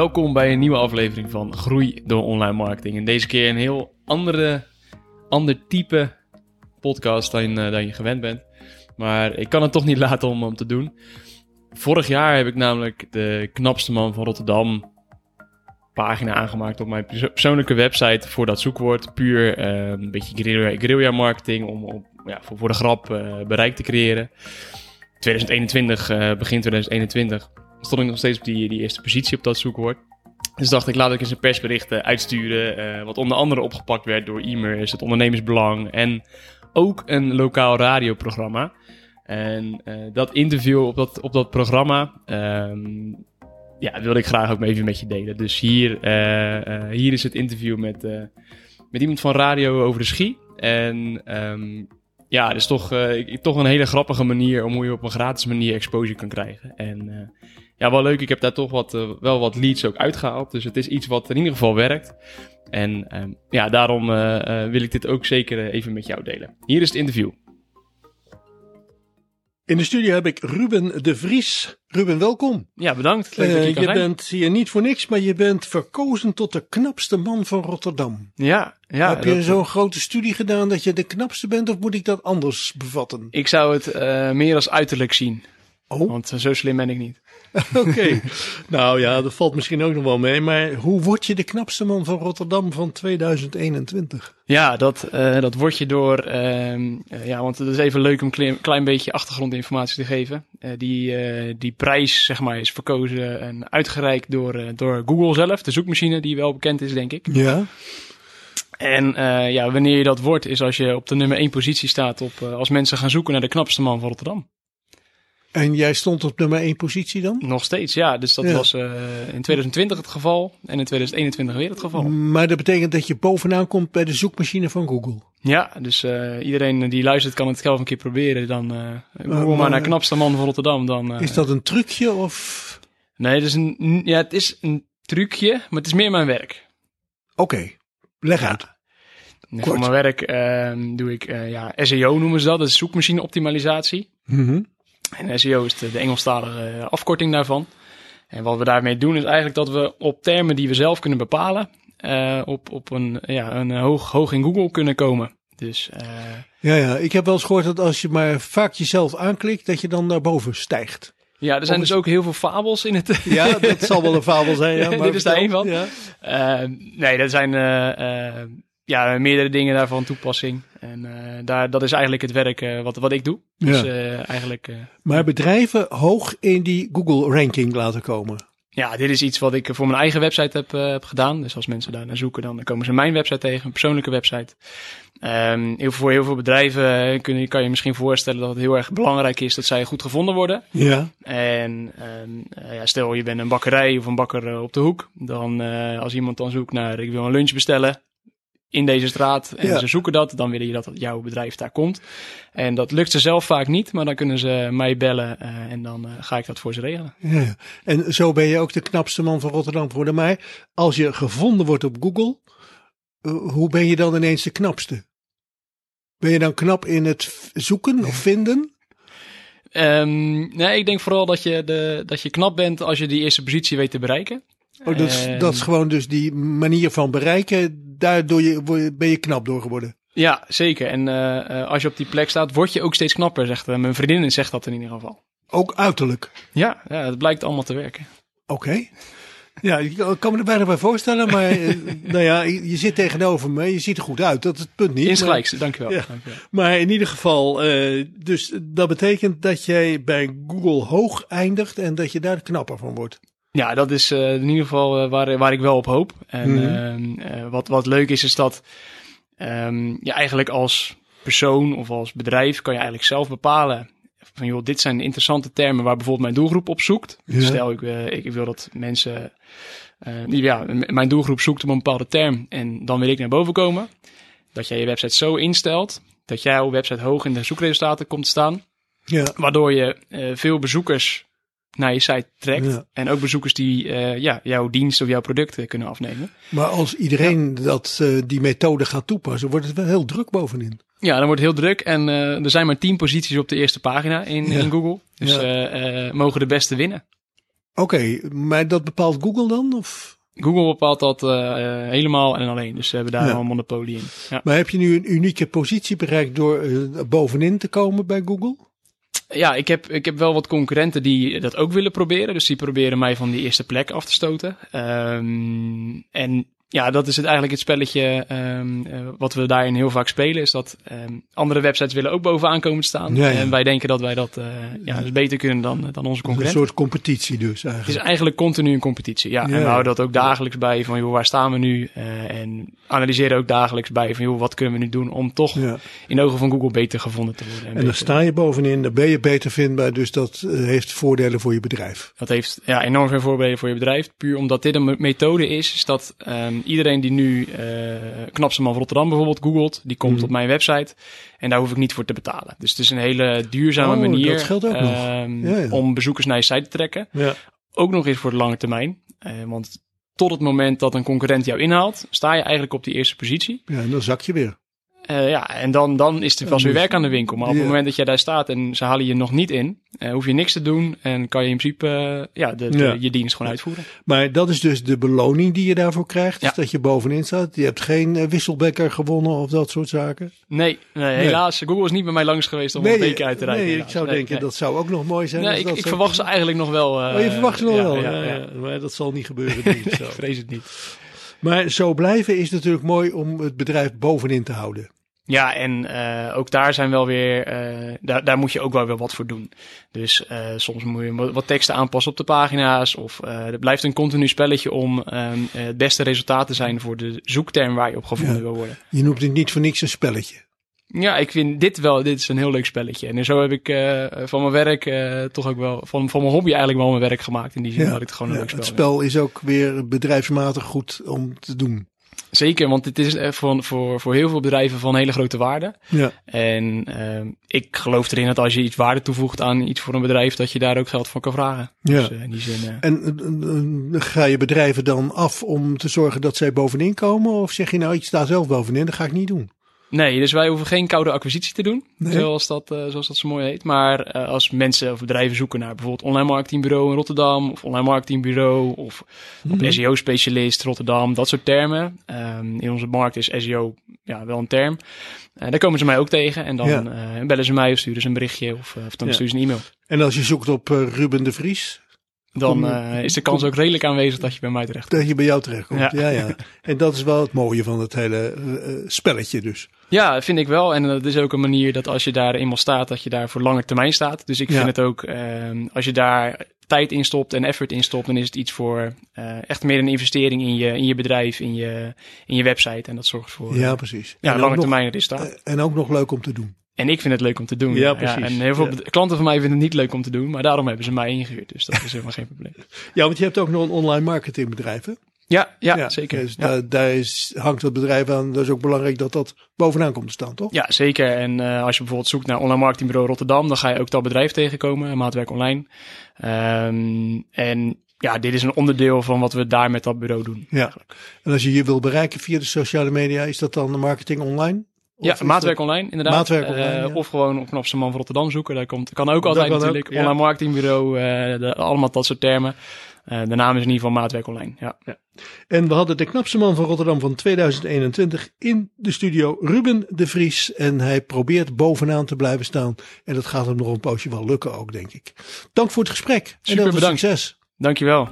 [0.00, 2.96] Welkom bij een nieuwe aflevering van Groei door Online Marketing.
[2.96, 4.62] En deze keer een heel andere,
[5.28, 6.12] ander type
[6.80, 8.42] podcast dan, dan je gewend bent.
[8.96, 10.92] Maar ik kan het toch niet laten om hem te doen.
[11.72, 14.92] Vorig jaar heb ik namelijk de knapste man van Rotterdam
[15.94, 19.14] pagina aangemaakt op mijn persoonlijke website voor dat zoekwoord.
[19.14, 20.36] Puur uh, een beetje
[20.78, 24.30] guerrilla, marketing om, om ja, voor, voor de grap uh, bereik te creëren.
[25.18, 29.58] 2021, uh, begin 2021, stond ik nog steeds op die, die eerste positie op dat
[29.58, 29.98] zoekwoord.
[30.54, 32.78] Dus dacht ik, laat ik eens een persbericht uitsturen.
[32.78, 36.22] Uh, wat onder andere opgepakt werd door e-mails, het ondernemersbelang en
[36.72, 38.72] ook een lokaal radioprogramma.
[39.24, 43.24] En uh, dat interview op dat, op dat programma, um,
[43.78, 45.36] ja, wilde ik graag ook even met je delen.
[45.36, 45.90] Dus hier,
[46.90, 48.02] hier is het interview met,
[48.90, 50.36] met iemand van radio over de ski.
[50.56, 51.88] En um,
[52.28, 52.94] ja, het is toch,
[53.42, 56.72] toch een hele grappige manier om hoe je op een gratis manier exposure kan krijgen.
[56.76, 57.30] En
[57.80, 58.20] ja, wel leuk.
[58.20, 60.50] Ik heb daar toch wat, uh, wel wat leads ook uitgehaald.
[60.50, 62.14] Dus het is iets wat in ieder geval werkt.
[62.70, 66.56] En um, ja, daarom uh, uh, wil ik dit ook zeker even met jou delen.
[66.66, 67.30] Hier is het interview.
[69.64, 71.76] In de studio heb ik Ruben de Vries.
[71.86, 72.68] Ruben, welkom.
[72.74, 73.36] Ja, bedankt.
[73.36, 76.66] Leuk dat je je bent hier niet voor niks, maar je bent verkozen tot de
[76.68, 78.32] knapste man van Rotterdam.
[78.34, 79.08] Ja, ja.
[79.08, 79.44] Heb je dat...
[79.44, 83.26] zo'n grote studie gedaan dat je de knapste bent, of moet ik dat anders bevatten?
[83.30, 83.94] Ik zou het
[84.34, 85.42] meer als uiterlijk zien.
[85.92, 86.08] Oh.
[86.08, 87.20] Want zo slim ben ik niet.
[87.74, 87.88] Oké.
[87.88, 88.22] Okay.
[88.68, 90.40] nou ja, dat valt misschien ook nog wel mee.
[90.40, 94.34] Maar hoe word je de knapste man van Rotterdam van 2021?
[94.44, 96.26] Ja, dat, uh, dat word je door.
[96.28, 100.44] Uh, ja, want het is even leuk om een klein, beetje achtergrondinformatie te geven.
[100.76, 101.16] Die,
[101.58, 106.36] die prijs, zeg maar, is verkozen en uitgereikt door, door Google zelf, de zoekmachine, die
[106.36, 107.28] wel bekend is, denk ik.
[107.32, 107.64] Ja.
[108.78, 109.12] En
[109.52, 112.42] ja, wanneer je dat wordt, is als je op de nummer 1 positie staat op,
[112.42, 114.46] als mensen gaan zoeken naar de knapste man van Rotterdam.
[115.50, 117.42] En jij stond op nummer 1 positie dan?
[117.46, 118.18] Nog steeds, ja.
[118.18, 118.52] Dus dat ja.
[118.52, 118.82] was uh,
[119.32, 122.02] in 2020 het geval en in 2021 weer het geval.
[122.02, 125.14] Maar dat betekent dat je bovenaan komt bij de zoekmachine van Google?
[125.40, 128.46] Ja, dus uh, iedereen die luistert kan het zelf een keer proberen.
[128.46, 128.74] Dan
[129.24, 130.86] uh, maar naar knapste man van Rotterdam.
[130.86, 132.80] Dan, is dat een trucje of?
[133.16, 136.66] Nee, het is een, ja, het is een trucje, maar het is meer mijn werk.
[137.34, 137.76] Oké, okay.
[138.20, 138.68] leg uit.
[139.48, 139.62] Ja.
[139.62, 144.10] Voor mijn werk ehm, doe ik ja, SEO noemen ze dat, dat is zoekmachine optimalisatie.
[144.24, 144.66] Mm -hmm.
[145.16, 147.66] En SEO is de, de Engelstalige afkorting daarvan.
[148.28, 151.18] En wat we daarmee doen is eigenlijk dat we op termen die we zelf kunnen
[151.18, 151.68] bepalen,
[152.04, 155.32] uh, op, op een, ja, een hoog, hoog in Google kunnen komen.
[155.56, 156.08] Dus, uh...
[156.60, 159.80] Ja, ja, ik heb wel eens gehoord dat als je maar vaak jezelf aanklikt, dat
[159.80, 161.14] je dan naar boven stijgt.
[161.38, 163.20] Ja, er zijn dus ook heel veel fabels in het.
[163.24, 164.76] Ja, dat zal wel een fabel zijn.
[164.76, 165.68] Ja, maar Dit is daar één van.
[165.68, 165.86] Ja.
[166.62, 167.50] Uh, nee, dat zijn
[168.90, 170.60] ja, meerdere dingen daarvan toepassing.
[170.80, 173.38] En uh, daar, dat is eigenlijk het werk uh, wat, wat ik doe.
[173.58, 173.86] Dus ja.
[173.86, 174.70] uh, eigenlijk.
[175.02, 178.48] maar bedrijven hoog in die Google ranking laten komen.
[178.72, 181.42] Ja, dit is iets wat ik voor mijn eigen website heb, heb gedaan.
[181.42, 184.54] Dus als mensen daar naar zoeken, dan komen ze mijn website tegen, een persoonlijke website.
[185.24, 188.76] Um, heel, voor heel veel bedrijven kun je, kan je misschien voorstellen dat het heel
[188.76, 190.62] erg belangrijk is dat zij goed gevonden worden.
[190.70, 191.08] Ja.
[191.22, 191.92] En
[192.22, 195.10] um, ja, stel je bent een bakkerij of een bakker op de hoek.
[195.14, 195.60] Dan
[196.00, 198.02] als iemand dan zoekt naar ik wil een lunch bestellen,
[198.70, 199.78] in deze straat en Ja.
[199.78, 202.00] ze zoeken dat, dan willen je dat jouw bedrijf daar komt.
[202.52, 205.82] En dat lukt ze zelf vaak niet, maar dan kunnen ze mij bellen uh, en
[205.82, 207.14] dan uh, ga ik dat voor ze regelen.
[207.18, 207.56] Ja.
[207.84, 210.14] En zo ben je ook de knapste man van Rotterdam geworden.
[210.14, 212.38] Maar als je gevonden wordt op Google,
[213.22, 215.04] uh, hoe ben je dan ineens de knapste?
[216.18, 218.74] Ben je dan knap in het zoeken of vinden?
[219.72, 223.20] Um, nee, ik denk vooral dat je, de, dat je knap bent als je die
[223.20, 224.42] eerste positie weet te bereiken.
[224.84, 229.16] Oh, dus, En- dat is gewoon dus die manier van bereiken, daardoor je, ben je
[229.16, 229.96] knap door geworden.
[230.12, 230.86] Ja, zeker.
[230.86, 233.76] En uh, als je op die plek staat, word je ook steeds knapper, zegt uh,
[233.76, 235.22] mijn vriendin zegt dat in ieder geval.
[235.48, 236.30] Ook uiterlijk.
[236.52, 238.06] Ja, ja het blijkt allemaal te werken.
[238.46, 238.86] Oké.
[239.62, 243.50] Ja, ik kan me er bijna bij voorstellen, maar eh, nou ja, je zit tegenover
[243.50, 245.06] me, je ziet er goed uit, dat is het punt niet.
[245.06, 245.92] Insgelijks, dankjewel.
[245.92, 246.04] Ja.
[246.08, 246.38] dankjewel.
[246.50, 251.94] Maar in ieder geval, eh, dus dat betekent dat jij bij Google hoog eindigt en
[251.94, 253.20] dat je daar knapper van wordt.
[253.52, 256.12] Ja, dat is uh, in ieder geval uh, waar, waar ik wel op hoop.
[256.26, 257.20] En Mhm.
[257.20, 258.62] uh, wat, wat leuk is, is dat
[259.38, 264.64] um, je eigenlijk als persoon of als bedrijf kan je eigenlijk zelf bepalen van joh,
[264.64, 267.18] dit zijn interessante termen waar bijvoorbeeld mijn doelgroep op zoekt.
[267.24, 267.40] Ja.
[267.40, 269.32] Stel, ik, uh, ik wil dat mensen,
[270.26, 273.52] die, ja, mijn doelgroep zoekt op een bepaalde term en dan wil ik naar boven
[273.52, 273.88] komen.
[274.52, 278.30] Dat jij je website zo instelt dat jouw website hoog in de zoekresultaten komt te
[278.30, 278.62] staan.
[279.04, 281.26] Ja, Waardoor je uh, veel bezoekers
[281.76, 282.66] naar je site trekt.
[282.66, 282.84] Ja.
[282.92, 286.30] En ook bezoekers die uh, ja, jouw dienst of jouw product kunnen afnemen.
[286.48, 290.80] maar als iedereen dat, uh, die methode gaat toepassen, wordt het wel heel druk bovenin.
[290.98, 291.80] Ja, dan wordt het heel druk.
[291.80, 294.58] En uh, er zijn maar tien posities op de eerste pagina in, Ja.
[294.58, 295.00] in Google.
[295.14, 295.36] Dus
[296.12, 297.04] mogen de beste winnen.
[297.74, 299.72] Oké, maar dat bepaalt Google dan?
[299.76, 300.18] Of?
[300.34, 301.20] Google bepaalt dat
[301.90, 302.74] helemaal en alleen.
[302.74, 304.02] Dus ze hebben daar een monopolie in.
[304.30, 304.40] Ja.
[304.44, 306.78] Maar heb je nu een unieke positie bereikt door eh,
[307.08, 308.56] bovenin te komen bij Google?
[309.30, 312.34] Ja, ik heb, ik heb wel wat concurrenten die dat ook willen proberen.
[312.34, 314.56] Dus die proberen mij van die eerste plek af te stoten.
[314.70, 319.90] Ehm, en ja, dat is het eigenlijk het spelletje ehm, eh, wat we daarin heel
[319.90, 320.42] vaak spelen.
[320.42, 323.14] Is dat ehm, andere websites willen ook bovenaan komen te staan.
[323.16, 323.38] Ja, ja.
[323.38, 324.44] En wij denken dat wij dat eh,
[324.84, 326.60] ja, dus beter kunnen dan, dan onze Een concurrenten.
[326.60, 328.04] soort competitie dus Het is eigenlijk.
[328.04, 329.30] eigenlijk continu een competitie.
[329.30, 331.88] Ja, Ja, en we houden dat ook dagelijks bij van joh, waar staan we nu?
[331.94, 335.56] Eh, en analyseren ook dagelijks bij van joh, wat kunnen we nu doen om toch
[336.06, 337.68] in de ogen van Google beter gevonden te worden.
[337.68, 341.40] En dan beter- sta je bovenin, dan ben je beter vindbaar, dus dat heeft voordelen
[341.40, 342.12] voor je bedrijf.
[342.16, 344.08] Dat heeft ja, enorm veel voordelen voor je bedrijf.
[344.16, 346.14] Puur omdat dit een me- methode is, is dat
[346.64, 347.96] iedereen die nu eh
[348.32, 350.24] Knapste Man van Rotterdam bijvoorbeeld googelt, die komt Mhm.
[350.24, 350.94] op mijn website
[351.38, 352.54] en daar hoef ik niet voor te betalen.
[352.58, 354.82] Dus het is een hele duurzame Oh, manier dat geldt ook nog.
[354.94, 355.70] ehm, Ja, ja.
[355.70, 357.08] om bezoekers naar je site te trekken.
[357.12, 357.34] Ja.
[357.72, 358.98] Ook nog eens voor de lange termijn.
[359.18, 359.78] Eh, want
[360.14, 363.62] tot het moment dat een concurrent jou inhaalt, sta je eigenlijk op die eerste positie.
[363.66, 364.58] ja, en dan zak je weer.
[365.06, 367.36] Eh, ja, en dan, dan is er pas weer dus- werk aan de winkel.
[367.36, 369.78] Maar op het moment dat jij daar staat en ze halen je nog niet in,
[369.98, 372.78] eh, hoef je niks te doen en kan je in principe eh, ja, de, de-
[372.78, 372.96] Ja.
[372.98, 373.84] je dienst gewoon uitvoeren.
[374.04, 376.40] Maar dat is dus de beloning die je daarvoor krijgt.
[376.40, 376.52] Ja.
[376.56, 377.56] Dat je bovenin staat.
[377.56, 380.32] Je hebt geen eh, wisselbekker gewonnen of dat soort zaken.
[380.48, 381.62] Nee, nee, helaas.
[381.66, 383.66] Google is niet bij mij langs geweest om een beker uit te reiken.
[383.66, 385.42] nee ik zou Nee, denken dat zou ook nog mooi zijn.
[385.42, 387.00] Nee, ik, dat ik verwacht ze eigenlijk nog wel.
[387.02, 387.96] eh, Oh, je verwacht het nog wel.
[387.96, 388.34] Ja, Ja, ja.
[388.34, 388.46] ja.
[388.60, 389.64] Maar dat zal niet gebeuren.
[389.64, 390.04] denk ik zo.
[390.04, 390.62] Ik vrees het niet.
[391.40, 394.90] Maar zo blijven is natuurlijk mooi om het bedrijf bovenin te houden.
[395.24, 398.86] Ja, en eh, ook daar zijn wel weer, eh, daar, daar moet je ook wel
[398.86, 399.50] weer wat voor doen.
[399.90, 402.94] Dus eh, soms moet je wat wat teksten aanpassen op de pagina's.
[402.94, 406.96] Of het blijft een continu spelletje om ehm, eh, het beste resultaat te zijn voor
[406.96, 408.42] de zoekterm waar je op gevonden Ja.
[408.42, 408.78] wil worden.
[408.90, 410.36] Je noemt het niet voor niks een spelletje.
[410.92, 413.08] Ja, ik vind dit wel, dit is een heel leuk spelletje.
[413.08, 416.32] En zo heb ik eh, van mijn werk eh, toch ook wel, van, van mijn
[416.32, 417.54] hobby eigenlijk wel mijn werk gemaakt.
[417.54, 418.78] In die zin Ja, dat ik het gewoon een Ja, leuk spel het vind.
[418.80, 421.88] spel is ook weer bedrijfsmatig goed om te doen.
[422.30, 425.74] Zeker, want het is eh, voor, voor, voor heel veel bedrijven van hele grote waarde.
[425.88, 429.94] Ja, En ehm, ik geloof erin dat als je iets waarde toevoegt aan iets voor
[429.94, 431.70] een bedrijf, dat je daar ook geld voor kan vragen.
[431.80, 431.94] Ja.
[432.00, 432.76] Dus in die zin.
[432.80, 437.32] En ga je bedrijven dan af om te zorgen dat zij bovenin komen?
[437.32, 439.50] Of zeg je nou, ik sta zelf bovenin, dat ga ik niet doen?
[439.90, 442.12] Nee, dus wij hoeven geen koude acquisitie te doen, Nee.
[442.12, 443.64] zoals, dat, eh, zoals dat zo mooi heet.
[443.64, 447.84] Maar eh, als mensen of bedrijven zoeken naar bijvoorbeeld online marketingbureau in Rotterdam, of online
[447.88, 449.04] marketingbureau, of
[449.42, 449.70] Mhm.
[449.70, 451.98] SEO-specialist Rotterdam, dat soort termen.
[452.06, 454.76] Ehm, in onze markt is SEO ja, wel een term.
[455.34, 457.24] Eh, daar komen ze mij ook tegen en dan Ja.
[457.26, 459.14] bellen ze mij of sturen ze een berichtje of, of dan Ja.
[459.14, 459.60] sturen ze een e-mail.
[459.86, 461.80] En als je zoekt op Ruben de Vries,
[462.32, 465.00] Dan eh, is de kans ook redelijk aanwezig dat je bij mij terecht komt.
[465.00, 465.80] dat je bij jou terechtkomt.
[465.80, 465.90] Ja.
[465.92, 466.08] Ja.
[466.08, 469.68] Ja, En dat is wel het mooie van het hele eh, eh, spelletje dus.
[469.88, 470.74] Ja, vind ik wel.
[470.74, 473.28] En dat is ook een manier dat als je daar eenmaal staat, dat je daar
[473.28, 474.26] voor lange termijn staat.
[474.26, 474.54] Dus ik Ja.
[474.54, 478.16] vind het ook, ehm, als je daar tijd in stopt en effort in stopt, dan
[478.16, 478.94] is het iets voor
[479.46, 481.94] echt meer een investering in je, in je bedrijf, in je,
[482.26, 482.90] in je website.
[482.90, 484.16] En dat zorgt voor Ja, precies.
[484.20, 485.40] ja, en, lange termijn resultaat.
[485.44, 486.54] en ook nog leuk om te doen.
[486.80, 487.74] En ik vind het leuk om te doen.
[487.74, 488.22] Ja, precies.
[488.24, 488.76] en heel veel Ja.
[488.90, 491.10] klanten van mij vinden het niet leuk om te doen, maar daarom hebben ze mij
[491.10, 491.52] ingehuurd.
[491.52, 492.54] Dus dat is helemaal geen probleem.
[492.94, 494.92] Ja, want je hebt ook nog een online marketingbedrijf, hè?
[495.26, 496.20] Ja, ja, zeker.
[496.20, 496.46] Dus Ja.
[496.48, 498.32] Daar, daar is, hangt het bedrijf aan.
[498.32, 500.52] Dat is ook belangrijk dat dat bovenaan komt te staan, toch?
[500.52, 501.16] Ja, zeker.
[501.16, 504.02] En eh, als je bijvoorbeeld zoekt naar online marketingbureau Rotterdam, dan ga je ook dat
[504.02, 505.66] bedrijf tegenkomen, Maatwerk Online.
[506.16, 510.46] Ehm, en ja, dit is een onderdeel van wat we daar met dat bureau doen.
[510.50, 510.72] Ja.
[511.22, 514.20] En als je je wil bereiken via de sociale media, is dat dan de marketing
[514.20, 514.64] online?
[515.00, 516.14] Ja, Maatwerk dat- Online, inderdaad.
[516.14, 516.94] Maatwerk Online, Eh, ja.
[516.94, 518.54] Of gewoon op Knapse Man van Rotterdam zoeken.
[518.54, 519.90] Daar komt, kan ook Dat altijd ook, natuurlijk.
[519.92, 519.98] ja.
[519.98, 522.54] Online marketingbureau, eh, de, allemaal dat soort termen.
[523.04, 524.52] Eh, de naam is in ieder geval Maatwerk Online.
[524.58, 524.78] Ja.
[525.48, 530.06] En we hadden de knapste man van Rotterdam van 2021 in de studio, Ruben de
[530.06, 530.54] Vries.
[530.54, 532.74] En hij probeert bovenaan te blijven staan.
[533.04, 535.12] En dat gaat hem nog een poosje wel lukken ook, denk ik.
[535.52, 536.26] Dank voor het gesprek.
[536.26, 537.00] en Super heel veel bedankt.
[537.00, 537.38] succes.
[537.56, 538.08] Dankjewel.